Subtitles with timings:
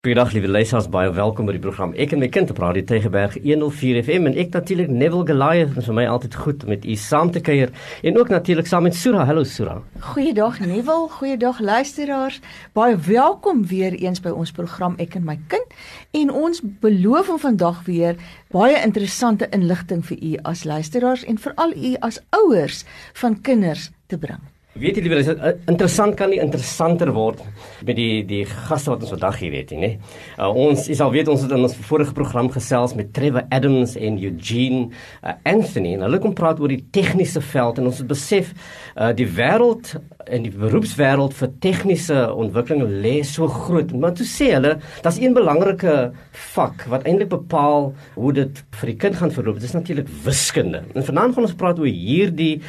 [0.00, 1.90] Goeiedag liewe luisters, baie welkom by die program.
[2.00, 5.96] Ek en my kind op Radio Tygerberg 104 FM en ek natuurlik Neville Goliath, vir
[5.98, 7.68] my altyd goed met u saam te kuier
[8.08, 9.26] en ook natuurlik saam met Sura.
[9.28, 9.74] Hallo Sura.
[10.14, 12.38] Goeiedag Neville, goeiedag luisteraars.
[12.72, 15.76] Baie welkom weer eens by ons program Ek en my kind
[16.16, 18.16] en ons beloof om vandag weer
[18.56, 22.86] baie interessante inligting vir u as luisteraars en veral u as ouers
[23.20, 24.40] van kinders te bring.
[24.78, 27.40] Weet jy liewer dit interessant kan nie interessanter word
[27.82, 29.96] met die die gaste wat ons vandag hier het nie.
[30.36, 33.96] Uh, ons is al weet ons het in ons vorige program gesels met Trevor Adams
[33.98, 34.84] en Eugene
[35.24, 38.52] uh, Anthony en hulle kom praat oor die tegniese veld en ons het besef
[38.94, 39.96] uh, die wêreld
[40.30, 43.90] en die beroepswêreld vir tegniese ontwikkeling lê so groot.
[43.90, 45.96] Maar toe sê hulle, daar's een belangrike
[46.54, 49.58] vak wat eintlik bepaal hoe dit vir die kind gaan verloop.
[49.58, 50.84] Dit is natuurlik wiskunde.
[50.94, 52.60] En vanaand gaan ons praat oor hierdie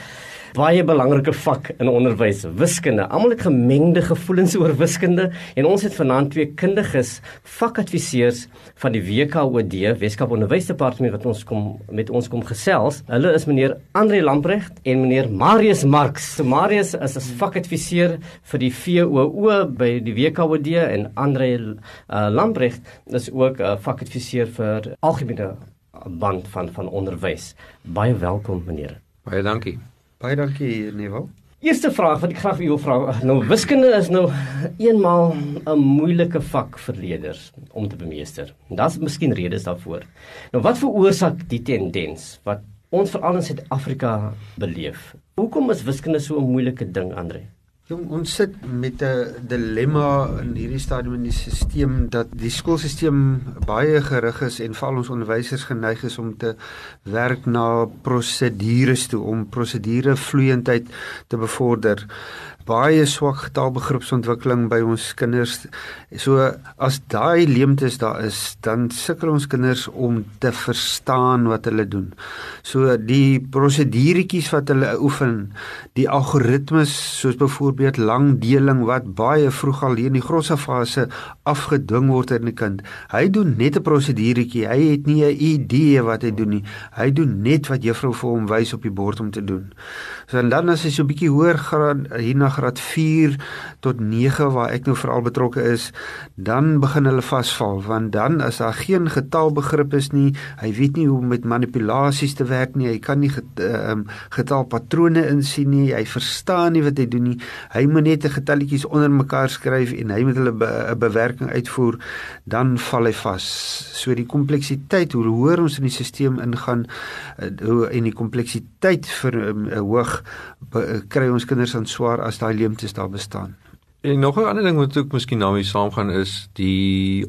[0.55, 3.05] baie belangrike vak in onderwys, wiskunde.
[3.07, 7.19] Almal het gemengde gevoelens oor wiskunde en ons het vanaand twee kundiges,
[7.59, 8.45] vakadviseurs
[8.81, 13.01] van die WKOD, Weskaap Onderwysdepartement wat ons kom met ons kom gesels.
[13.11, 16.33] Hulle is meneer Andre Lamprecht en meneer Marius Marx.
[16.35, 18.17] So Marius is as vakadviseur
[18.51, 24.47] vir die VOO by die WKOD en Andre uh, Lamprecht is ook 'n uh, vakadviseur
[24.47, 25.55] vir algemene
[26.05, 27.55] band van van onderwys.
[27.81, 28.99] Baie welkom meneer.
[29.23, 29.90] Baie dankie.
[30.21, 31.23] Baie dankie Nevo.
[31.65, 34.27] Eerste vraag wat ek graag vir jou vra, nou wiskunde is nou
[34.77, 38.53] eenmaal 'n moeilike vak vir leerders om te bemeester.
[38.69, 40.05] Daar's miskien redes daarvoor.
[40.53, 42.61] Nou wat veroorsaak die tendens wat
[42.91, 45.15] ons veral in Suid-Afrika beleef?
[45.41, 47.41] Hoekom is wiskunde so 'n moeilike ding, Andre?
[47.91, 53.17] Jong, ons sit met 'n dilemma in hierdie stadium in die stelsel dat die skoolstelsel
[53.67, 56.55] baie gerig is en val ons onderwysers geneig is om te
[57.03, 60.87] werk na prosedures toe om prosedure vloeiendheid
[61.27, 62.05] te bevorder
[62.67, 65.67] baie swak taalbegripsontwikkeling by ons kinders.
[66.19, 71.85] So as daai leemtes daar is, dan sukkel ons kinders om te verstaan wat hulle
[71.89, 72.11] doen.
[72.63, 75.51] So die proseduretjies wat hulle oefen,
[75.99, 81.07] die algoritmes soos byvoorbeeld langdeling wat baie vroeg al in die grondfase
[81.49, 82.81] afgedwing word in 'n kind.
[83.11, 84.67] Hy doen net 'n proseduretjie.
[84.67, 86.63] Hy het nie 'n idee wat hy doen nie.
[86.93, 89.73] Hy doen net wat juffrou vir hom wys op die bord om te doen.
[90.27, 93.37] So en dan as hy so 'n bietjie hoër graad hierna graad 4
[93.79, 95.91] tot 9 waar ek nou veral betrokke is,
[96.35, 100.31] dan begin hulle vasval want dan as daar geen getalbegrip is nie,
[100.61, 103.91] hy weet nie hoe om met manipulasies te werk nie, hy kan nie get, uh,
[103.91, 107.37] um, getalpatrone insien nie, hy verstaan nie wat hy doen nie.
[107.73, 111.49] Hy moet net 'n getalletjies onder mekaar skryf en hy moet hulle 'n be bewerking
[111.51, 111.99] uitvoer,
[112.45, 113.45] dan val hy vas.
[113.93, 116.85] So die kompleksiteit, hoe hoër ons in die stelsel ingaan,
[117.39, 120.23] uh, hoe en die kompleksiteit vir 'n um, hoog
[121.09, 123.55] kry ons kinders aan swaar as daai leemtes daar bestaan.
[124.01, 127.27] En nog 'n ander ding wat ook miskien daarmee saamgaan is die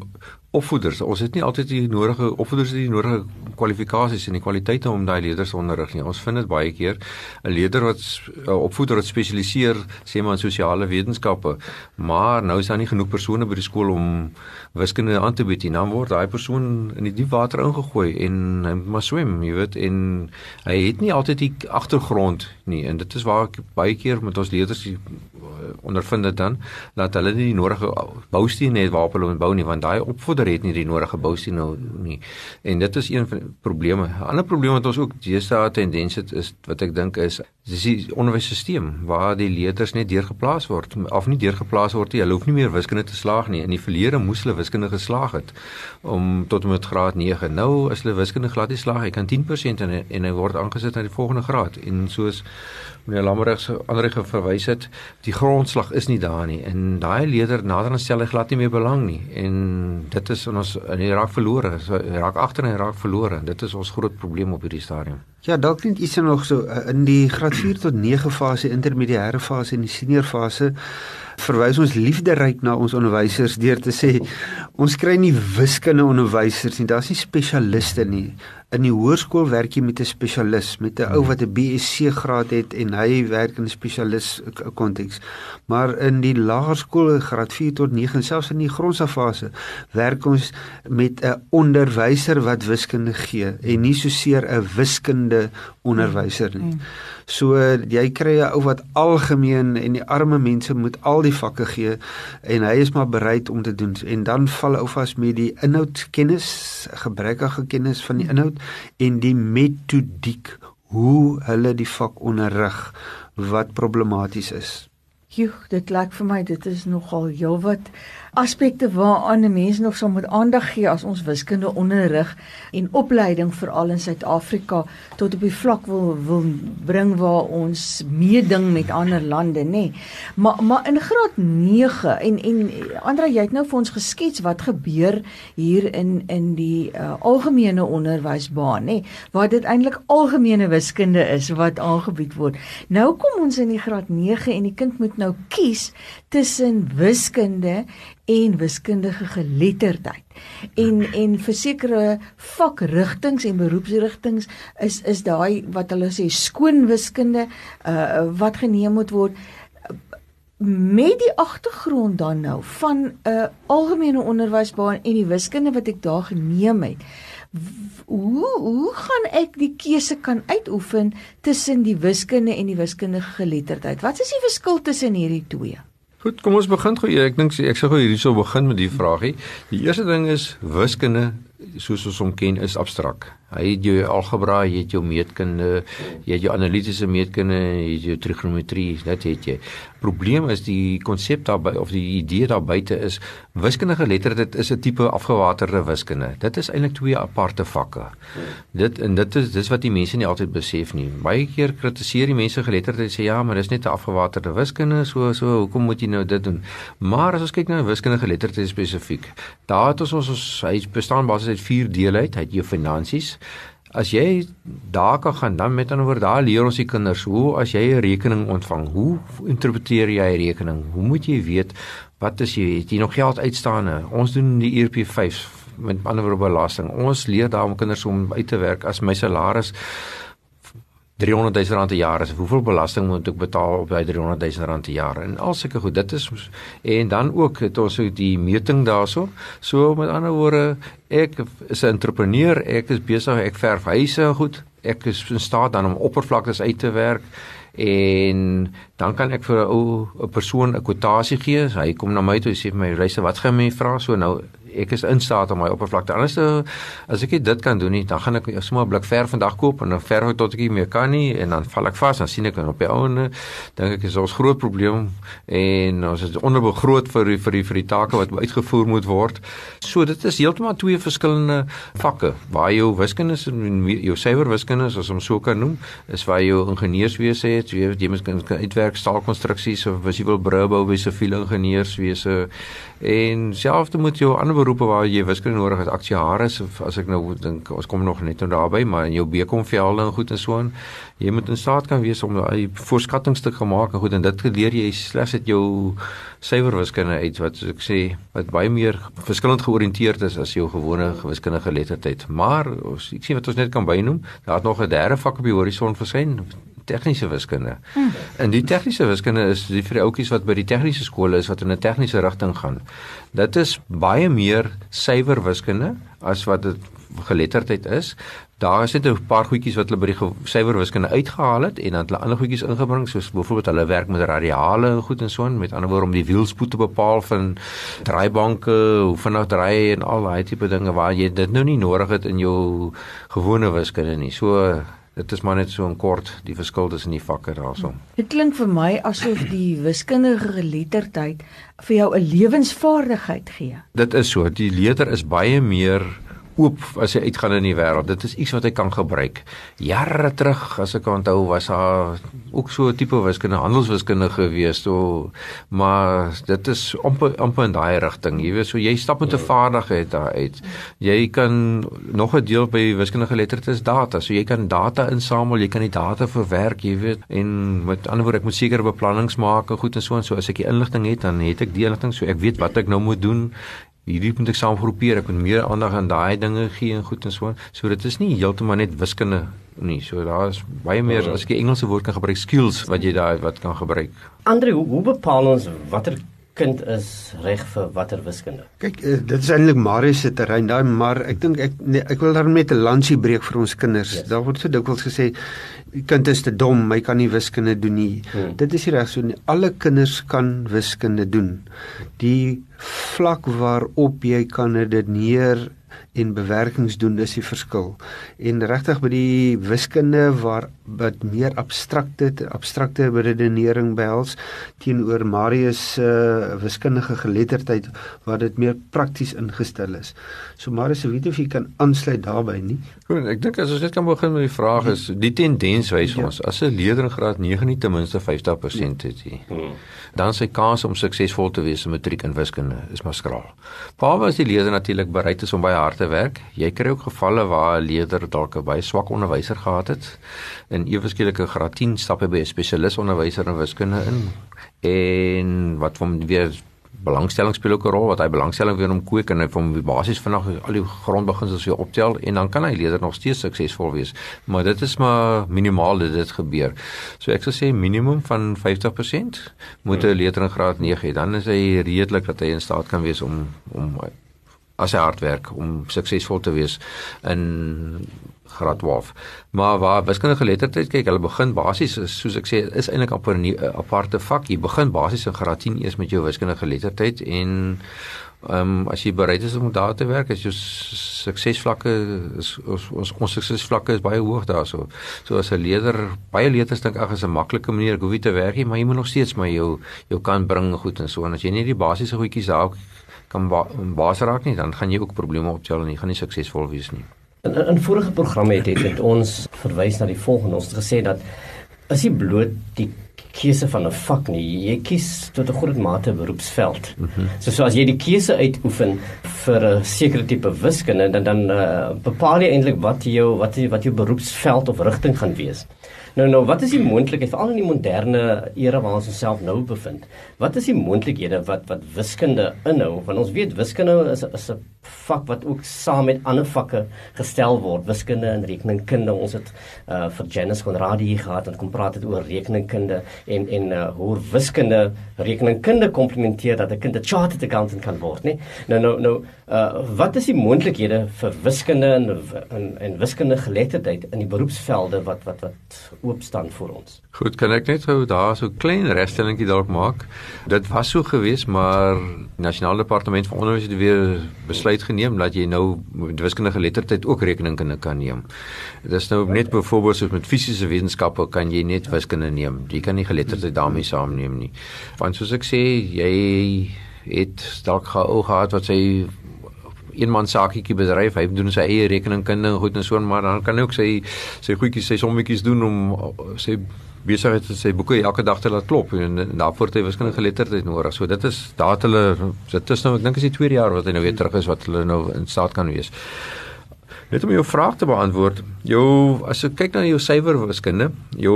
[0.50, 1.00] opvoeders.
[1.00, 3.24] Ons het nie altyd die nodige opvoeders het die nodige
[3.62, 6.04] kwalifikasies en die kwaliteite om daai leerders te onderrig nie.
[6.04, 6.98] Ons vind dit baie keer
[7.44, 8.02] 'n leerder wat
[8.46, 11.56] 'n opvoeder wat spesialiseer sê maar in sosiale wetenskappe,
[11.96, 14.32] maar nou is daar nie genoeg persone by die skool om
[14.72, 15.72] wiskunde aan te bied nie.
[15.72, 19.52] Dan word daai persoon in die diep water ingegooi en hy moet maar swem, jy
[19.52, 20.30] weet, en
[20.64, 22.84] hy het nie altyd die agtergrond nie.
[22.86, 24.88] En dit is waar ek baie keer met ons leerders
[25.82, 26.58] ondervind dit dan
[26.94, 27.90] dat hulle nie die nodige
[28.30, 31.58] boustene het waarop hulle moet bou nie, want daai opvoeder het nie die nodige bousien
[31.58, 32.20] nou nie.
[32.62, 34.06] En dit is een van probleme.
[34.06, 35.12] 'n Ander probleem wat ons ook
[35.70, 40.66] tendens het is wat ek dink is dis die onderwysstelsel waar die leerders net deurgeplaas
[40.66, 42.22] word of nie deurgeplaas word nie.
[42.24, 43.62] Hulle hoef nie meer wiskunde te slaag nie.
[43.62, 45.52] In die verlede moes hulle wiskunde geslaag het
[46.02, 47.54] om tot met graad 9.
[47.54, 50.98] Nou as hulle wiskunde glad nie slaag, hy kan 10% en en hy word aangesit
[50.98, 51.78] na die volgende graad.
[51.86, 52.42] En soos
[53.06, 54.88] meneer Lammerich se ander verwys het,
[55.22, 58.58] die grondslag is nie daar nie en daai leerder nader aan stel hy glad nie
[58.64, 59.20] meer belang nie.
[59.38, 61.76] En dit is ons in die raak verlore.
[62.18, 63.38] Raak agter en raak verlore.
[63.46, 65.22] Dit is ons groot probleem op hierdie stadium.
[65.42, 69.40] Ja, dalk net iets nog so eh, in die graad 4 tot 9 fase, intermediêre
[69.42, 70.72] fase en die senior fase
[71.42, 74.16] verwys ons liefderyk na ons onderwysers deur te sê
[74.78, 76.88] ons kry nie wiskunde onderwysers nie.
[76.90, 78.32] Daar's nie spesialiste nie
[78.72, 82.50] in die hoërskool werk jy met 'n spesialis, met 'n ou wat 'n BSc graad
[82.50, 84.40] het en hy werk in 'n spesialis
[84.74, 85.20] konteks.
[85.66, 89.50] Maar in die laerskool graad 4 tot 9 selfs in die grondslagfase
[89.92, 90.52] werk ons
[90.88, 95.50] met 'n onderwyser wat wiskunde gee en nie so seer 'n wiskunde
[95.82, 96.72] onderwyser nie.
[96.72, 96.80] Mm.
[97.26, 97.56] So
[97.88, 101.96] jy kry 'n ou wat algemeen en die arme mense moet al die vakke gee
[102.42, 105.52] en hy is maar bereid om te doen en dan val ou vas met die
[105.60, 108.62] inhoudkennis, gebrekkige kennis van die inhoud
[108.97, 110.56] en die metodiek
[110.93, 112.81] hoe hulle die vak onderrig
[113.35, 114.73] wat problematies is.
[115.32, 117.88] Joe, dit klink vir my dit is nogal heelwat
[118.34, 122.37] aspekte waaraan 'n mens nog sal moet aandag gee as ons wiskunde onderrig
[122.70, 124.84] en opleiding veral in Suid-Afrika
[125.17, 126.44] tot op die vlak wil wil
[126.84, 129.70] bring waar ons meeding met ander lande, nê.
[129.70, 129.93] Nee.
[130.34, 132.70] Maar maar in graad 9 en en
[133.02, 135.23] Andra, jy het nou vir ons geskets wat gebeur
[135.55, 141.49] hier in in die uh, algemene onderwysbaan, nê, nee, waar dit eintlik algemene wiskunde is
[141.49, 142.56] wat aangebied word.
[142.88, 145.93] Nou kom ons in die graad 9 en die kind moet nou kies
[146.28, 147.85] tussen wiskunde
[148.24, 150.24] en wiskundige geletterdheid.
[150.74, 154.46] En en vir sekere vakrigtinge en beroepsrigtinge
[154.80, 157.48] is is daai wat hulle sê skoon wiskunde
[157.86, 159.36] uh wat geneem moet word
[160.62, 166.02] met die agtergrond dan nou van 'n uh, algemene onderwysbaan en die wiskunde wat ek
[166.02, 167.02] daar geneem het
[168.06, 174.00] hoe hoe gaan ek die keuse kan uitoefen tussen die wiskunde en die wiskundige geletterdheid?
[174.00, 175.80] Wat is die verskil tussen hierdie twee?
[176.22, 177.08] Goed, kom ons begin gou.
[177.19, 179.32] Ek dink ek sê gou hierso begin met die vraagie.
[179.72, 181.32] Die eerste ding is wiskunde
[181.82, 183.26] soos ons hom ken is abstrak.
[183.52, 185.84] Hy het jou algebra, jy het jou meetkunde,
[186.25, 189.58] jy het jou analitiese meetkunde, jy het jou trigonometrie, dit het jy.
[190.02, 193.20] Probleem is die konsep daarby of die idee daar buite is
[193.52, 196.34] wiskundige geletterdheid is 'n tipe afgewaterde wiskunde.
[196.38, 198.06] Dit is eintlik twee aparte vakke.
[198.72, 201.08] Dit en dit is dis wat die mense nie altyd besef nie.
[201.22, 205.32] Baie keer kritiseer die mense geletterdheid sê ja, maar dis net 'n afgewaterde wiskunde, so
[205.32, 206.62] so hoekom moet jy nou dit doen?
[206.99, 209.32] Maar as ons kyk na wiskundige geletterdheid spesifiek,
[209.66, 213.38] daar het ons ons hy bestaan basies uit vier dele uit, hy het jou finansies
[213.92, 214.46] As jy
[214.90, 217.92] daar kan gaan dan met ander woorde daar leer ons die kinders hoe as jy
[217.92, 220.84] 'n rekening ontvang, hoe interpreteer jy 'n rekening?
[220.92, 221.74] Hoe moet jy weet
[222.18, 224.04] wat is jy het jy nog geld uitstaande?
[224.10, 226.88] Ons doen die ERP5 met ander woorde belasting.
[226.90, 229.72] Ons leer daar om kinders om uit te werk as my salaris
[231.22, 232.32] 300 000 rand per jaar is.
[232.34, 235.20] Hoeveel belasting moet ek betaal op daai 300 000 rand per jaar?
[235.22, 236.28] En al sulke goed dit is
[236.82, 239.28] en dan ook het ons ook die meting daarso.
[239.60, 240.76] So met ander woorde
[241.08, 241.38] ek
[241.69, 244.62] is 'n entrepreneur ek is besig ek verf huise goed.
[244.82, 247.22] Ek is in staat dan om oppervlaktes uit te werk
[247.76, 251.68] en dan kan ek vir 'n ou 'n persoon 'n kwotasie gee.
[251.68, 254.16] Hy kom na my toe en sê vir my reise wat gaan my vra so
[254.16, 254.42] nou
[254.76, 256.64] ek is in staat om my oppervlakte anders te
[257.08, 259.82] as ek dit kan doen nie dan gaan ek sommer 'n blik verf vandag koop
[259.82, 262.19] en dan verf ek tot ek nie meer kan nie en dan val ek vas
[262.19, 263.30] dan sien ek dan op die ouene
[263.76, 265.10] dink ek is ons groot probleem
[265.46, 269.40] en ons is onderbegroot vir die, vir die vir die take wat uitgevoer moet word.
[269.80, 271.66] So dit is heeltemal twee verskillende
[272.00, 275.78] vakke waar jou wiskunde en jou suiwer wiskunde as ons so kan noem
[276.12, 280.26] is waar jou ingenieurswese het jy weet jy moet kan uitwerk staalkonstruksies of as jy
[280.28, 282.48] wil brûe bou wie se siviele ingenieurswese
[283.02, 287.11] en selfs moet jou ander beroepe waar jy wiskunde nodig het, aktuaris of as ek
[287.11, 290.41] nou dink ons kom nog net nou daarby, maar in jou bekomvelde en goed en
[290.41, 290.73] so aan,
[291.19, 294.75] jy moet in staat kan wees om 'n voorskattingstuk gemaak en goed en dit geleer
[294.75, 295.94] jy slegs uit jou
[296.41, 300.69] suiwer wiskunde uit wat soos ek sê wat baie meer verskillend georiënteerd is as jou
[300.69, 302.26] gewone wiskundige geletterdheid.
[302.29, 305.44] Maar ek sien wat ons net kan bynoem, daar het nog 'n derde vak op
[305.44, 306.41] die horison verskyn
[306.92, 307.76] tegniese wiskunde.
[307.96, 308.12] Hmm.
[308.42, 311.50] En die tegniese wiskunde is die vir die ouetjies wat by die tegniese skole is
[311.52, 312.80] wat in 'n tegniese rigting gaan.
[313.32, 316.76] Dit is baie meer suiwer wiskunde as wat dit
[317.28, 318.16] geletterdheid is.
[318.58, 321.92] Daar is net 'n paar goedjies wat hulle by die suiwer wiskunde uitgehaal het en
[321.92, 325.46] dan hulle ander goedjies ingebring soos byvoorbeeld hulle werk met radiale en goed en so
[325.46, 327.56] en met ander woorde om die wielspoed te bepaal van
[328.02, 332.08] draaibanke, hoe vinnig draai en al daai tipe dinge waar jy dit nou nie nodig
[332.08, 332.92] het in jou
[333.28, 334.30] gewone wiskunde nie.
[334.30, 334.82] So
[335.14, 338.00] Dit is maar net so 'n kort die verskil tussen die vakke daarsom.
[338.16, 341.42] Dit klink vir my asof die wiskundige geletterdheid
[341.83, 343.76] vir jou 'n lewensvaardigheid gee.
[343.95, 346.02] Dit is so, die leerder is baie meer
[346.56, 348.06] oop as hy uitgaan in die wêreld.
[348.06, 349.42] Dit is iets wat hy kan gebruik.
[349.82, 352.21] Jare terug, as ek onthou, was daar
[352.52, 355.30] ook so 'n tipe wiskunde, handelswiskunde gewees, so
[355.68, 358.40] maar dit is amper amper in daai rigting.
[358.40, 360.61] Jy weet, so jy stap met 'n vaardigheid daar uit.
[360.99, 364.21] Jy kan nog 'n deel by wiskundige geletterd is data.
[364.21, 368.25] So jy kan data insamel, jy kan die data verwerk, jy weet, en met ander
[368.25, 370.68] woorde, ek moet sekere beplannings maak en goed en so en so as ek die
[370.68, 373.52] inligting het, dan het ek die inligting, so ek weet wat ek nou moet doen
[374.09, 377.35] hierdie moet ek saamgroepeer ek moet meer aandag aan daai dinge gee en goed en
[377.35, 379.44] so so dit is nie heeltemal net wiskunde
[379.76, 380.00] nie.
[380.04, 383.14] So daar is baie meer as ek die Engelse woord kan gebruik skills wat jy
[383.16, 384.12] daai wat kan gebruik.
[384.49, 386.18] Andre hoe, hoe bepaal ons watter
[386.54, 390.82] kind is reg vir watter wiskunde kyk uh, dit is eintlik Marius se terrein daai
[390.85, 394.16] maar ek dink ek nee, ek wil daar net 'n lansie breek vir ons kinders
[394.18, 394.28] yes.
[394.28, 395.32] daar word so dikwels gesê
[395.92, 398.23] die kind is te dom, hy kan nie wiskunde doen nie.
[398.32, 398.54] Hmm.
[398.61, 399.37] Dit is reg so nie.
[399.52, 401.50] Alle kinders kan wiskunde doen.
[402.23, 402.62] Die
[403.12, 405.68] vlak waarop jy kan dit neer
[406.12, 407.95] en bewerkings doen dis die verskil.
[408.37, 414.35] En regtig by die wiskunde waar wat meer abstrakte abstrakte beredenering behels
[414.83, 417.88] teenoor Marius se uh, wiskundige geletterdheid
[418.26, 420.12] waar dit meer prakties ingestel is.
[420.61, 422.78] So Marius, weet of jy kan aansluit daarbey nie?
[423.09, 426.16] Goed, ek dink as ons net kan begin met die vraag is die tendens wys
[426.16, 426.26] ja.
[426.26, 429.40] ons as 'n leerder in graad 9 nie ten minste 50% het nie.
[429.49, 429.73] Hmm.
[430.14, 433.49] Dan sy kans om suksesvol te wees in matriek en wiskunde is maar skraal.
[433.97, 436.40] Behalwe as die leerder natuurlik bereid is om baie hard te werk.
[436.59, 440.18] Jy kry ook gevalle waar 'n leerder dalk 'n baie swak onderwyser gehad het
[440.68, 444.18] en eweskielik 'n graad 10 stap by 'n spesialis onderwyser in wiskunde in
[444.80, 446.50] en wat hom weer
[447.02, 450.21] belangstelling speel ook 'n rol wat hy belangstelling weer om kweek en hy van basies
[450.21, 454.14] vinnig al die grondbeginsels weer optel en dan kan hy leerder nog steeds suksesvol wees.
[454.44, 456.73] Maar dit is maar minimaal dat dit gebeur.
[457.18, 461.12] So ek sou sê minimum van 50% moet 'n leerder in graad 9 hê.
[461.12, 463.97] Dan is hy redelik dat hy in staat kan wees om om
[464.76, 466.79] as hy hard werk om suksesvol te wees
[467.23, 468.07] in
[468.52, 469.12] graad 12.
[469.50, 474.19] Maar waar wiskundige geletterdheid kyk, hulle begin basies soos ek sê is eintlik 'n aparte
[474.19, 474.49] vak.
[474.49, 477.79] Jy begin basies in graad 10 eers met jou wiskundige geletterdheid en
[478.43, 481.91] ehm um, as jy bereid is om daar te werk, as jou suksesvlakke
[482.38, 484.88] is ons ons suksesvlakke is baie hoog daarso.
[485.25, 488.33] So as 'n leerder, baie leerders dink ag is 'n maklike manier hoef nie te
[488.33, 491.25] werk nie, maar jy moet nog steeds maar jou jou kan bring goed en so
[491.25, 492.71] en as jy nie die basiese goedjies daar
[493.32, 493.64] kan ba
[493.96, 496.90] baas raak nie, dan gaan jy ook probleme optel en jy gaan nie suksesvol wees
[496.92, 497.04] nie.
[497.48, 500.60] In in vorige programme het, het ons verwys na die volgende.
[500.60, 501.24] Ons het gesê dat
[501.90, 502.90] as jy bloot die
[503.32, 506.94] keuse van 'n vak nie, jy kies tot 'n groot mate beroepsveld.
[506.96, 507.28] Mm -hmm.
[507.40, 508.98] So so as jy die keuse uitoefen
[509.44, 513.82] vir 'n sekere tipe wiskunde, dan dan uh, bepaal jy eintlik wat jou wat wat
[513.82, 515.66] jou beroepsveld of rigting gaan wees.
[516.12, 518.25] Nou nou, wat is die moontlikheid veral in die moderne
[518.61, 520.02] era waar ons onsself nou bevind?
[520.42, 522.99] Wat is die moontlikhede wat wat wiskunde inhou?
[523.07, 524.61] Want ons weet wiskunde is is 'n
[525.07, 529.12] vak wat ook saam met ander vakke gestel word, wiskunde en rekeningkunde.
[529.14, 529.52] Ons het
[529.88, 533.88] uh vir Janice Conradie hier gehad en kom praat het oor rekeningkunde en en uh
[533.97, 538.38] hoe wiskunde rekeningkunde komplementeer dat 'n kind 'n chartered accountant kan word, né?
[538.66, 542.06] Nou nou nou uh wat is die moontlikhede vir wiskunde en
[542.49, 547.00] en, en wiskunde geletterdheid in die beroepsvelde wat wat wat oop staan vir ons?
[547.18, 550.06] Goed, kan ek net gou daar so klein regstellingkie dalk maak?
[550.49, 552.00] Dit was so gewees, maar
[552.40, 557.23] Nasionale Departement van Onderwys het weer besluit geneem dat jy nou met wiskundige geletterdheid ook
[557.28, 558.25] rekeningkunde kan neem.
[558.87, 562.62] Dit is nou net byvoorbeeld soos met fisiese wetenskappe kan jy net wiskunde neem.
[562.73, 564.50] Jy kan nie geletterdheid daarmee saamneem nie.
[565.02, 565.61] Want soos ek sê,
[565.92, 566.12] jy
[567.04, 568.78] het dalk gehad wat sy
[569.92, 573.58] eenman saakietjie bedryf, hy doen sy eie rekeningkunde en goed en so maar dan kan
[573.58, 573.88] hy ook sy
[574.40, 575.78] sy goedjies, sy sommetjies doen om
[576.40, 576.58] sy
[577.06, 580.20] besigheid te sê boeke elke dag te laat klop en, en daarvoor het hy wiskundige
[580.20, 580.94] geletterdheid nodig.
[580.94, 583.75] So dit is daar het hulle dit is nou ek dink is die tweede jaar
[583.75, 585.90] wat hy nou weer terug is wat hulle nou in staat kan wees.
[587.12, 588.85] Net om jou vraag te beantwoord, jou
[589.28, 590.87] as jy kyk na jou suiwer wiskunde,
[591.21, 591.35] jou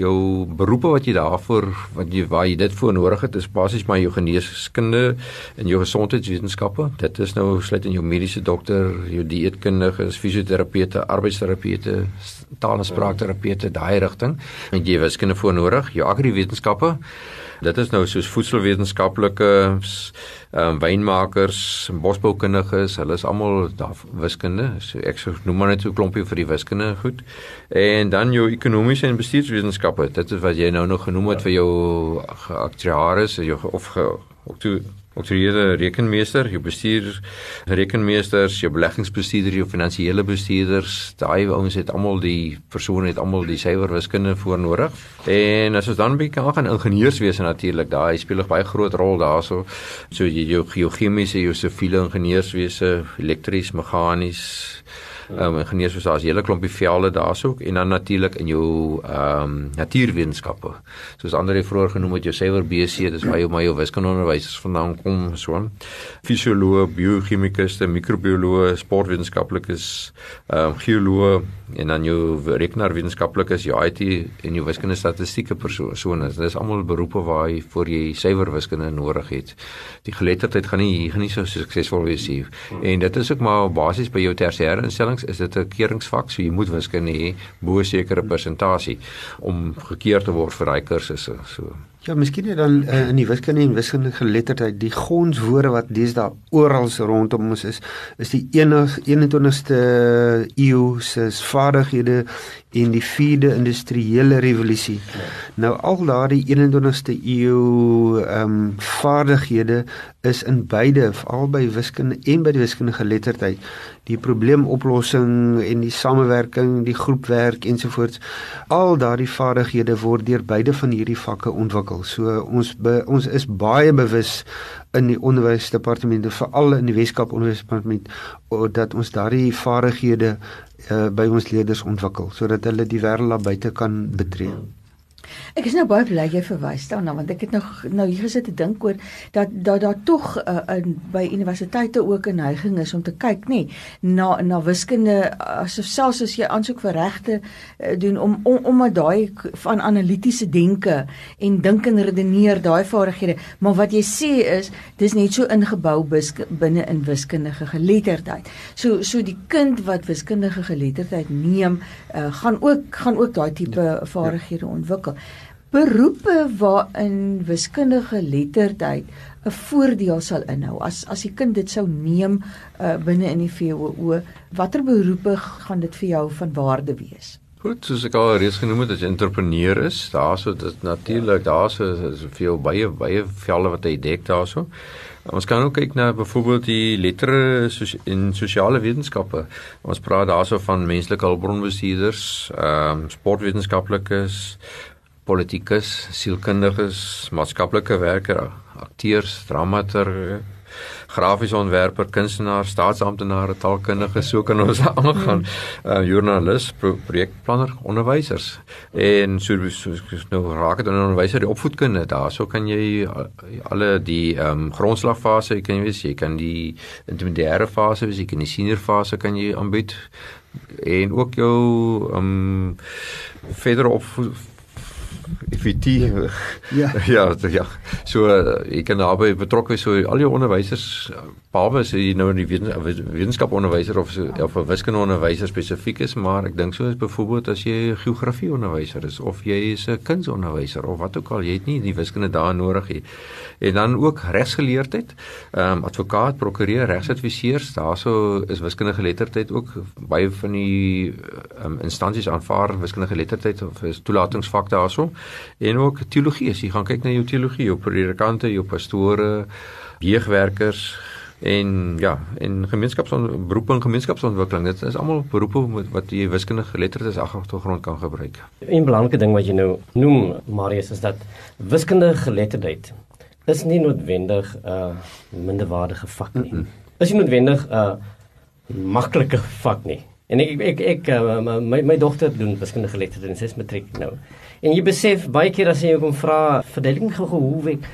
[0.00, 0.12] jou
[0.56, 1.66] beroepe wat jy daarvoor
[1.98, 5.02] wat jy waar jy dit voor nodig het, is basies maar jou geneeskunde
[5.60, 6.86] en jou gesondheidswetenskappe.
[7.04, 11.98] Dit is nou sluit in jou mediese dokter, jou dieetkundige, fisioterapeute, arbeidsterapeute,
[12.58, 14.38] taal- en spraakterapeute, daai rigting.
[14.72, 16.96] En jy wiskunde voor nodig, jou agriwetenskappe.
[17.60, 20.12] Dit is nou soos voedselwetenskaplikes,
[20.50, 24.70] ehm um, wynmakers, bosboukundiges, hulle is almal daar wiskunde.
[24.80, 27.20] So ek sou noem maar net so 'n klompie vir die wiskunde goed.
[27.68, 30.08] En dan jou ekonomiese en bestuurswetenskappe.
[30.12, 34.80] Dit is wat jy nou nog genoem het vir jou aktuaris of ge, of toe
[35.18, 37.16] Oortrede rekenmeester, jou bestuur
[37.66, 43.58] rekenmeesters, jou beleggingsbestuurder, jou finansiële bestuurders, daai ouens het almal die persone het almal die
[43.58, 44.94] syfer wiskunde voor nodig.
[45.26, 49.18] En as ons dan 'n bietjie gaan ingenieurswese natuurlik, daai speel 'n baie groot rol
[49.18, 49.66] daarso.
[50.10, 54.82] So jy jou geochemiese, jou siviele ingenieurswese, elektries, meganies,
[55.36, 59.42] ehm um, ingenieurs soos daar's hele klompie velde daarso en dan natuurlik in jou ehm
[59.42, 60.72] um, natuurwetenskappe.
[61.16, 64.60] Soos ander het vroeër genoem het jou sewer BC, dis waar jou my jou wiskundeonderwysers
[64.60, 65.68] vandaan kom so.
[66.22, 70.12] Fisioloog, biochemikus, microbioloog, sportwetenskaplikes,
[70.46, 71.42] ehm um, geoloog
[71.76, 74.00] en dan jou rekenaarwetenskaplikes, jou IT
[74.44, 76.28] en jou wiskunde statistieke persone.
[76.28, 79.54] Dit is almal beroepe waar jy vir jy sewer wiskunde nodig het.
[80.08, 82.44] Die geletterdheid gaan nie gaan nie so suksesvol wees nie.
[82.82, 86.42] En dit is ook maar basies by jou tersiêre instellings is dit 'n keuringsvak, so
[86.42, 88.98] jy moet wiskunde hê bo 'n sekere persentasie
[89.40, 91.38] om gekeer te word vir daai kursusse.
[91.46, 95.90] So Ja, miskien net dan uh, in die wiskunde en wiskundige geletterdheid, die gonswoorde wat
[95.92, 97.82] deesdae oral rondom ons is,
[98.16, 99.80] is die enig 21ste
[100.56, 102.22] eeu se vaardighede
[102.80, 104.96] en die 4de industriële revolusie.
[105.12, 105.28] Ja.
[105.60, 109.84] Nou al daardie 21ste eeu ehm um, vaardighede
[110.24, 113.68] is in beide, albei wiskunde en by die wiskundige geletterdheid,
[114.08, 118.20] die probleemoplossing en die samewerking, die groepwerk ensovoorts.
[118.68, 121.89] Al daardie vaardighede word deur beide van hierdie vakke ontwikkel.
[122.06, 124.40] So ons be, ons is baie bewus
[124.96, 128.10] in die onderwysdepartemente, veral in die Weskaap onderwysdepartement,
[128.74, 133.74] dat ons daardie vaardighede uh, by ons leerders ontwikkel sodat hulle die wêreld daar buite
[133.76, 134.54] kan betree.
[135.54, 138.44] Ek is nou baie bly jy verwys daarna want ek het nog nou hier gesit
[138.44, 138.96] te dink oor
[139.32, 143.48] dat dat daar tog uh, in by universiteite ook 'n neiging is om te kyk
[143.48, 143.70] nê
[144.00, 148.92] na na wiskunde asof selfs as jy aansoek vir regte uh, doen om om om
[148.92, 151.06] daai van analitiese denke
[151.38, 156.04] en dink en redeneer daai vaardighede maar wat jy sê is dis net so ingebou
[156.48, 158.48] binne in wiskundige geletterdheid.
[158.74, 161.80] So so die kind wat wiskundige geletterdheid neem
[162.14, 164.72] uh, gaan ook gaan ook daai tipe ja, vaardighede ja.
[164.72, 165.14] ontwikkel
[165.70, 169.04] beroepe waarin wiskundige letterdheid
[169.46, 172.42] 'n voordeel sal inhou as as die kind dit sou neem
[172.80, 174.20] uh, binne in die VWO
[174.52, 178.86] watter beroepe gaan dit vir jou van waarde wees Goed, soos ek al reeds genoem
[178.86, 183.84] het, as jy entrepreneur is, daarso dit natuurlik, daarso is veel baie baie velde wat
[183.84, 184.64] jy dek daarso.
[185.28, 187.68] Ons kan ook kyk na byvoorbeeld die lettere
[188.08, 189.44] in sosiale wetenskappe.
[189.84, 192.22] Ons praat daarso van menslike hulpbronbestuurders,
[192.56, 194.40] ehm um, sportwetenskaplikes,
[195.30, 197.02] politikus, sielkundiges,
[197.36, 198.48] maatskaplike werker,
[198.82, 200.40] akteurs, dramaturge,
[201.10, 205.44] grafiese ontwerper, kunstenaar, staatsamptenare, taalkundige, so kan ons aangaan.
[205.84, 208.52] Uh joernalis, pro projekplanner, onderwysers.
[208.94, 212.06] En so, so, so nou raak dit aan onderwyser die opvoedkunde.
[212.10, 213.06] Daarso kan jy
[213.70, 216.74] alle die ehm um, grondslagfase, jy kan jy weet, jy kan die
[217.10, 219.96] intermediêre fase, jy kan die senior fase kan jy aanbied
[220.82, 221.58] en ook jou
[222.10, 222.76] ehm um,
[223.50, 224.04] verder op
[225.50, 226.12] effektief.
[226.70, 226.92] Ja.
[227.06, 227.66] ja, ja.
[228.04, 231.10] So ek kan daarby betrokke wees so al jou onderwysers
[231.50, 236.00] behalwe as jy nou in die wetenskap onderwyser of so, of 'n wiskunde onderwyser spesifiek
[236.00, 239.88] is, maar ek dink so is byvoorbeeld as jy geografie onderwyser is of jy is
[239.88, 243.02] 'n kunsonderwyser of wat ook al, jy het nie die wiskunde daar nodig nie.
[243.58, 245.14] En dan ook regsgeleerdheid,
[245.52, 251.14] ehm um, advokaat, prokureur, regsadviseurs, daarso is wiskundige geletterdheid ook baie van die
[251.64, 255.10] um, instansies aanvaar wiskundige geletterdheid of is toelatingsvak daarso
[255.58, 256.50] en ook teologie.
[256.50, 259.46] As jy gaan kyk na jou teologie, jou predikante, jou pastore,
[259.98, 260.98] jeugwerkers
[261.40, 264.64] en ja, en gemeenskapsberoepe en gemeenskapsontwikkeling.
[264.64, 268.40] Dit is almal beroepe wat jy wiskundige geletterd is agtergrond kan gebruik.
[268.60, 271.16] 'n Belangrike ding wat jy nou noem, Marius, is dat
[271.56, 272.92] wiskundige geletterdheid
[273.46, 274.96] is nie noodwendig 'n uh,
[275.28, 276.52] minderwaardige vak nie.
[276.52, 276.66] Mm -mm.
[276.98, 277.94] Is nie noodwendig 'n uh,
[278.84, 280.04] maklike vak nie.
[280.30, 283.58] En ek ek ek, ek uh, my my dogter doen wiskundige geletterdheid en sy is
[283.58, 284.12] matriek nou.
[284.62, 287.90] En jy besef baie keer as jy hom vra verduidelik gou hoe werk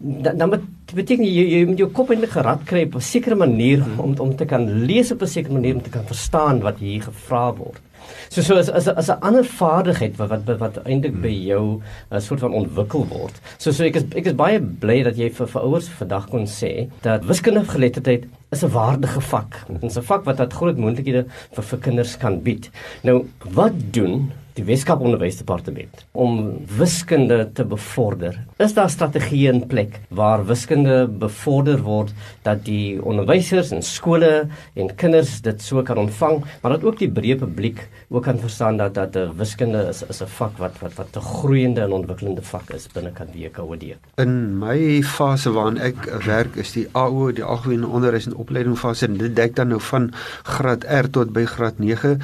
[0.00, 0.54] dan dan
[0.94, 4.36] beteken jy jy moet jou kop eintlik gerad kry op 'n sekere manier om om
[4.36, 7.80] te kan lees op 'n sekere manier om te kan verstaan wat hier gevra word.
[8.28, 11.82] So so as as as 'n ander vaardigheid wat wat wat eintlik by jou 'n
[12.16, 13.40] uh, soort van ontwikkel word.
[13.58, 16.46] So so ek is ek is baie bly dat jy vir vir ouers vandag kon
[16.46, 19.64] sê dat wiskundige geletterdheid is 'n waardige vak.
[19.68, 22.70] Dit is 'n vak wat dat groot moontlikhede vir vir kinders kan bied.
[23.02, 26.40] Nou wat doen die Weskaap Onderwysdepartement om
[26.78, 28.36] wiskunde te bevorder.
[28.58, 32.12] Is daar strategieë in plek waar wiskunde bevorder word
[32.46, 37.10] dat die onderwysers en skole en kinders dit so kan ontvang, maar dat ook die
[37.10, 41.16] breë publiek ook kan verstaan dat dat wiskunde is is 'n vak wat wat wat
[41.16, 43.96] 'n groeiende en ontwikkelende vak is binne kan WKOD.
[44.16, 49.06] In my fase waarin ek werk is die AO, die algemene onderwys en opleiding fase
[49.06, 50.10] en dit dek dan nou van
[50.42, 52.20] graad R tot by graad 9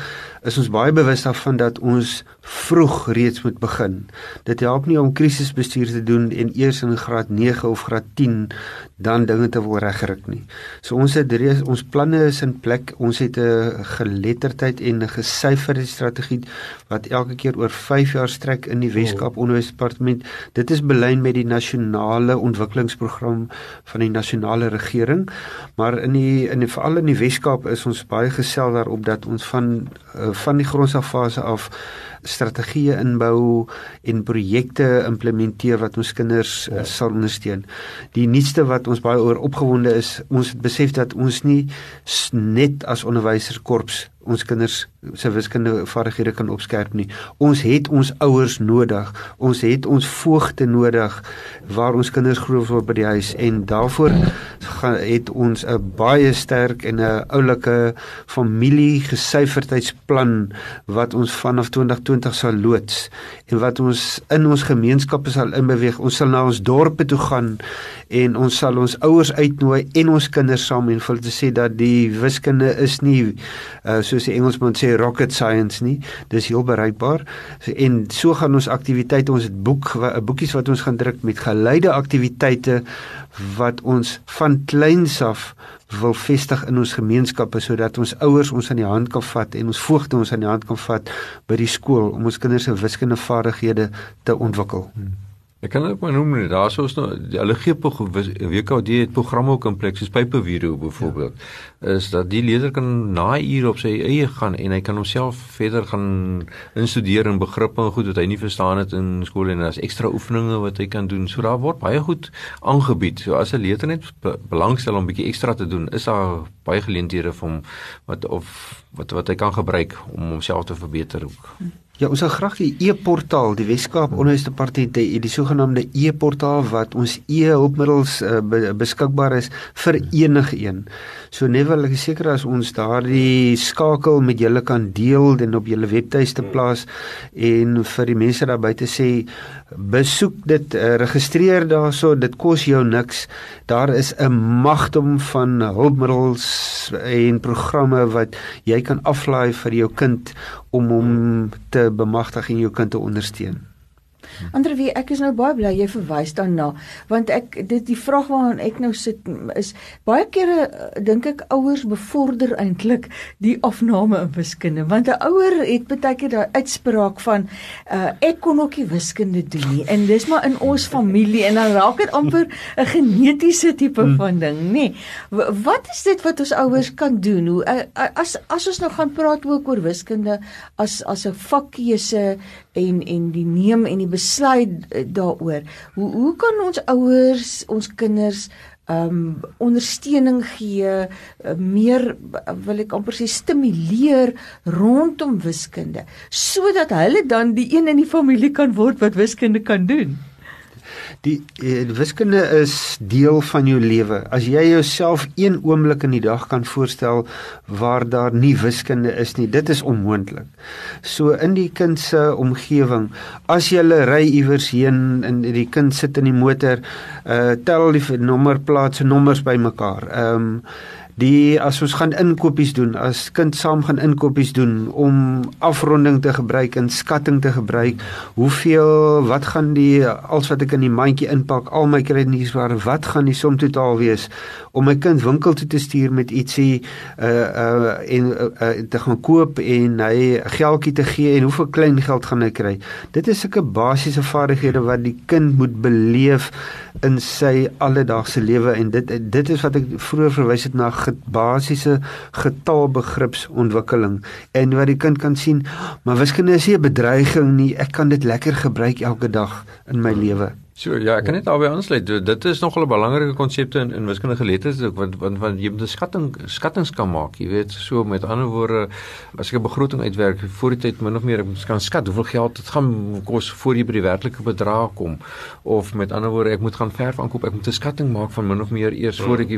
[0.47, 3.95] is ons baie bewus daarvan dat ons vroeg reeds moet begin.
[4.47, 8.47] Dit help nie om krisisbestuur te doen en eers in graad 9 of graad 10
[8.97, 10.45] dan dinge te wil regryk nie.
[10.81, 12.95] So ons het reeds ons planne is in plek.
[12.97, 16.41] Ons het 'n geletterdheid en 'n gesyferde strategie
[16.89, 19.43] wat elke keer oor 5 jaar strek in die Weskaap oh.
[19.43, 20.25] Onderwysdepartement.
[20.53, 23.49] Dit is belyn met die nasionale ontwikkelingsprogram
[23.85, 25.29] van die nasionale regering.
[25.75, 29.27] Maar in die in die veral in die Weskaap is ons baie gesel daarop dat
[29.27, 31.69] ons van uh, van die grondslagfase af
[32.27, 33.67] strategieë inbou
[34.03, 36.81] en projekte implementeer wat ons kinders ja.
[36.81, 37.65] uh, sal ondersteun.
[38.19, 41.63] Die nuutste wat ons baie oor opgewonde is, ons het besef dat ons nie
[42.33, 47.07] net as onderwyserskorps ons kinders se wiskundige vaardighede kan opskerp nie.
[47.43, 49.11] Ons het ons ouers nodig.
[49.39, 51.15] Ons het ons voogte nodig
[51.77, 54.15] waar ons kinders groot word by die huis en daarvoor
[54.81, 57.95] gaan het ons 'n baie sterk en 'n oulike
[58.27, 60.53] familie gesyferdheidsplan
[60.87, 63.11] wat ons vanaf 2020 sal loods
[63.47, 65.99] en wat ons in ons gemeenskappe sal inbeweeg.
[65.99, 67.57] Ons sal na ons dorpe toe gaan
[68.09, 71.77] en ons sal ons ouers uitnooi en ons kinders saam en vir te sê dat
[71.77, 73.35] die wiskunde is nie
[73.85, 76.01] uh, soos die Engelsman sê rocket science nie.
[76.33, 77.27] Dis heel bereikbaar.
[77.77, 81.39] En so gaan ons aktiwiteite, ons het boek 'n boekies wat ons gaan druk met
[81.39, 82.83] geleide aktiwiteite
[83.57, 85.55] wat ons van kleins af
[86.01, 89.67] wil vestig in ons gemeenskappe sodat ons ouers ons aan die hand kan vat en
[89.67, 91.13] ons voogte ons aan die hand kan vat
[91.47, 93.91] by die skool om ons kinders se wiskundige vaardighede
[94.23, 94.91] te ontwikkel.
[94.95, 95.26] Hmm.
[95.67, 99.57] Ek kan ook maar noem net daar sou ons nou hulle gee WKD het programme
[99.57, 101.97] ook in plek soos Paper Video byvoorbeeld ja.
[101.97, 105.41] is dat die leerder kan na ure op sy eie gaan en hy kan homself
[105.57, 106.47] verder gaan
[106.79, 110.13] instudeer in begrippe en goed wat hy nie verstaan het in skool en daar's ekstra
[110.13, 111.27] oefeninge wat hy kan doen.
[111.27, 112.31] So daar word baie goed
[112.63, 113.27] aangebied.
[113.27, 116.81] So as 'n leerder net belangstel om 'n bietjie ekstra te doen, is daar baie
[116.81, 117.63] geleenthede vir hom
[118.07, 121.57] wat of wat wat hy kan gebruik om homself te verbeter ook.
[121.97, 127.15] Ja, ons sal graag die e-portaal, die Weskaap Onderwysdepartement hê, die sogenaamde e-portaal wat ons
[127.25, 128.43] e-hulpmiddels uh,
[128.77, 129.49] beskikbaar is
[129.81, 130.83] vir enige een.
[131.33, 135.71] So net wil ek seker as ons daardie skakel met julle kan deel en op
[135.73, 136.85] julle webtuiste plaas
[137.33, 139.09] en vir die mense daar buite sê
[139.73, 143.25] besoek dit, uh, registreer daarso, dit kos jou niks.
[143.73, 144.37] Daar is 'n
[144.69, 148.37] magdom van hulpmiddels en programme wat
[148.69, 150.33] jy kan aflaai vir jou kind
[150.77, 151.17] om hom
[151.75, 153.65] te bemagtig en jou kind te ondersteun.
[154.53, 156.73] Ander wie ek is nou baie bly jy verwys daarna
[157.09, 159.73] want ek dit die vraag waaraan ek nou sit is
[160.09, 163.09] baie kere eh, dink ek ouers bevorder eintlik
[163.45, 167.49] die afname in wiskunde want 'n ouer het baie keer daai uitspraak van
[167.93, 171.55] uh, ek kon ook nie wiskunde doen nie en dis maar in ons familie en
[171.61, 174.17] dan raak dit amper 'n genetiese tipe hmm.
[174.17, 174.87] van ding nê
[175.31, 179.13] wat is dit wat ons ouers kan doen hoe uh, as as ons nou gaan
[179.13, 180.41] praat ook oor wiskunde
[180.77, 182.39] as as 'n vakkeuse
[182.73, 185.63] en en die neem en die besluit eh, daaroor.
[185.95, 188.49] Hoe hoe kan ons ouers ons kinders
[188.87, 192.13] um ondersteuning gee, uh, meer
[192.67, 194.31] wil ek amper sê stimuleer
[194.77, 199.91] rondom wiskunde sodat hulle dan die een in die familie kan word wat wiskunde kan
[199.91, 200.15] doen?
[201.27, 204.23] Die, die eh, wiskunde is deel van jou lewe.
[204.35, 207.25] As jy jouself een oomblik in die dag kan voorstel
[207.67, 210.49] waar daar nie wiskunde is nie, dit is onmoontlik.
[211.03, 213.11] So in die kind se omgewing,
[213.53, 216.83] as jy ry iewers heen en die kind sit in die motor,
[217.25, 220.09] uh tel die nommerplaat se nommers bymekaar.
[220.11, 220.63] Ehm um,
[221.17, 226.35] Die as ons gaan inkopies doen, as kind saam gaan inkopies doen om afronding te
[226.37, 228.03] gebruik en skatting te gebruik,
[228.35, 233.09] hoeveel wat gaan die als wat ek in die mandjie inpak, al my kredietkaarte, wat
[233.15, 234.29] gaan die som totaal wees
[234.77, 236.83] om my kind winkel toe te stuur met ietsie
[237.17, 237.29] uh
[237.65, 242.03] uh en uh, uh, te gaan koop en hy geldjie te gee en hoeveel klein
[242.05, 242.75] geld gaan hy kry.
[243.17, 246.51] Dit is sulke basiese vaardighede wat die kind moet beleef
[247.05, 250.93] in sy alledaagse lewe en dit dit is wat ek vroeër verwys het na
[251.25, 255.67] basiese getalbegripsontwikkeling en wat die kind kan sien,
[256.03, 257.77] maar wiskunde is nie 'n bedreiging nie.
[257.77, 260.66] Ek kan dit lekker gebruik elke dag in my lewe.
[260.77, 262.05] So ja, ek kan net albei aansluit.
[262.05, 265.71] Dit is nogal 'n belangrike konsepte in, in wiskundige letters ook want want want jy
[265.71, 268.89] moet 'n skatting skattings kan maak, jy weet, so met ander woorde
[269.39, 272.25] as ek 'n begroting uitwerk voor die tyd min of meer ek kan skat hoeveel
[272.25, 275.17] geld dit gaan kos voor jy by die werklike bedrag kom
[275.63, 278.47] of met ander woorde ek moet gaan verf aankoop, ek moet 'n skatting maak van
[278.47, 279.49] min of meer eers voor ek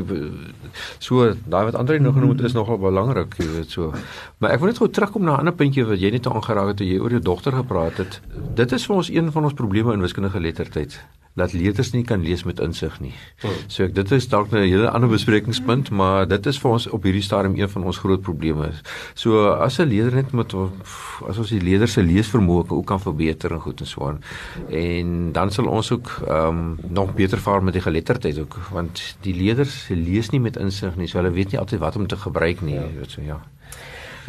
[0.99, 3.91] so daai wat Andre nog genoem het is nogal belangrik, jy weet so.
[4.37, 6.77] Maar ek wil net gou terugkom na 'n ander puntjie wat jy net aangeraak het
[6.77, 8.21] toe jy oor jou dogter gepraat het.
[8.55, 11.08] Dit is vir ons een van ons probleme in wiskundige lettertyd
[11.39, 13.13] dat leerders nie kan lees met insig nie.
[13.43, 13.57] Hmm.
[13.71, 17.03] So ek dit is dalk 'n hele ander besprekingspunt, maar dit is vir ons op
[17.03, 18.71] hierdie stadium een van ons groot probleme.
[19.13, 20.53] So as 'n leerder net moet
[21.27, 24.21] as ons die leerders se leesvermoë ook kan verbeter en goed en so aan.
[24.69, 29.15] En dan sal ons ook ehm um, nog beter vaar met die geletterdheid ook, want
[29.21, 32.17] die leerders lees nie met insig nie, so hulle weet nie altyd wat om te
[32.17, 32.87] gebruik nie, ja.
[33.07, 33.41] so ja.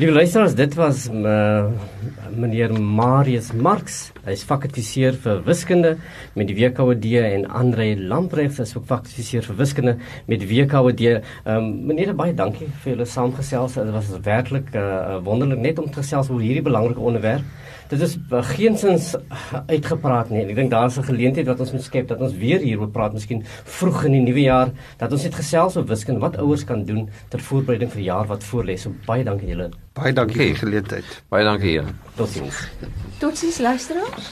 [0.00, 1.66] Liewe luisteraars, dit was uh,
[2.32, 3.98] meneer Marius Marx.
[4.24, 5.90] Hy is fakadviseer vir wiskunde
[6.32, 9.94] met die WKD en Andre Lamprecht is ook fakadviseer vir wiskunde
[10.30, 11.18] met WKD.
[11.18, 13.76] Ehm um, meneer baie dankie vir julle saamgesels.
[13.76, 17.44] Dit was werklik uh, wonderlik net om te gesels oor hierdie belangrike onderwerp.
[17.90, 19.16] Dit is uh, geensins
[19.66, 20.44] uitgepraat nie.
[20.44, 23.12] Ek dink daar is 'n geleentheid wat ons moet skep dat ons weer hieroor praat,
[23.12, 26.84] miskien vroeg in die nuwe jaar, dat ons net gesels oor wiskunde wat ouers kan
[26.84, 28.78] doen ter voorbereiding vir die jaar wat voorlê.
[28.78, 31.22] So baie dankie julle Baie dankie vir die geleentheid.
[31.28, 31.90] Baie dankie Jan.
[32.14, 32.62] Totsiens.
[33.18, 34.30] Totsiens luisteraars.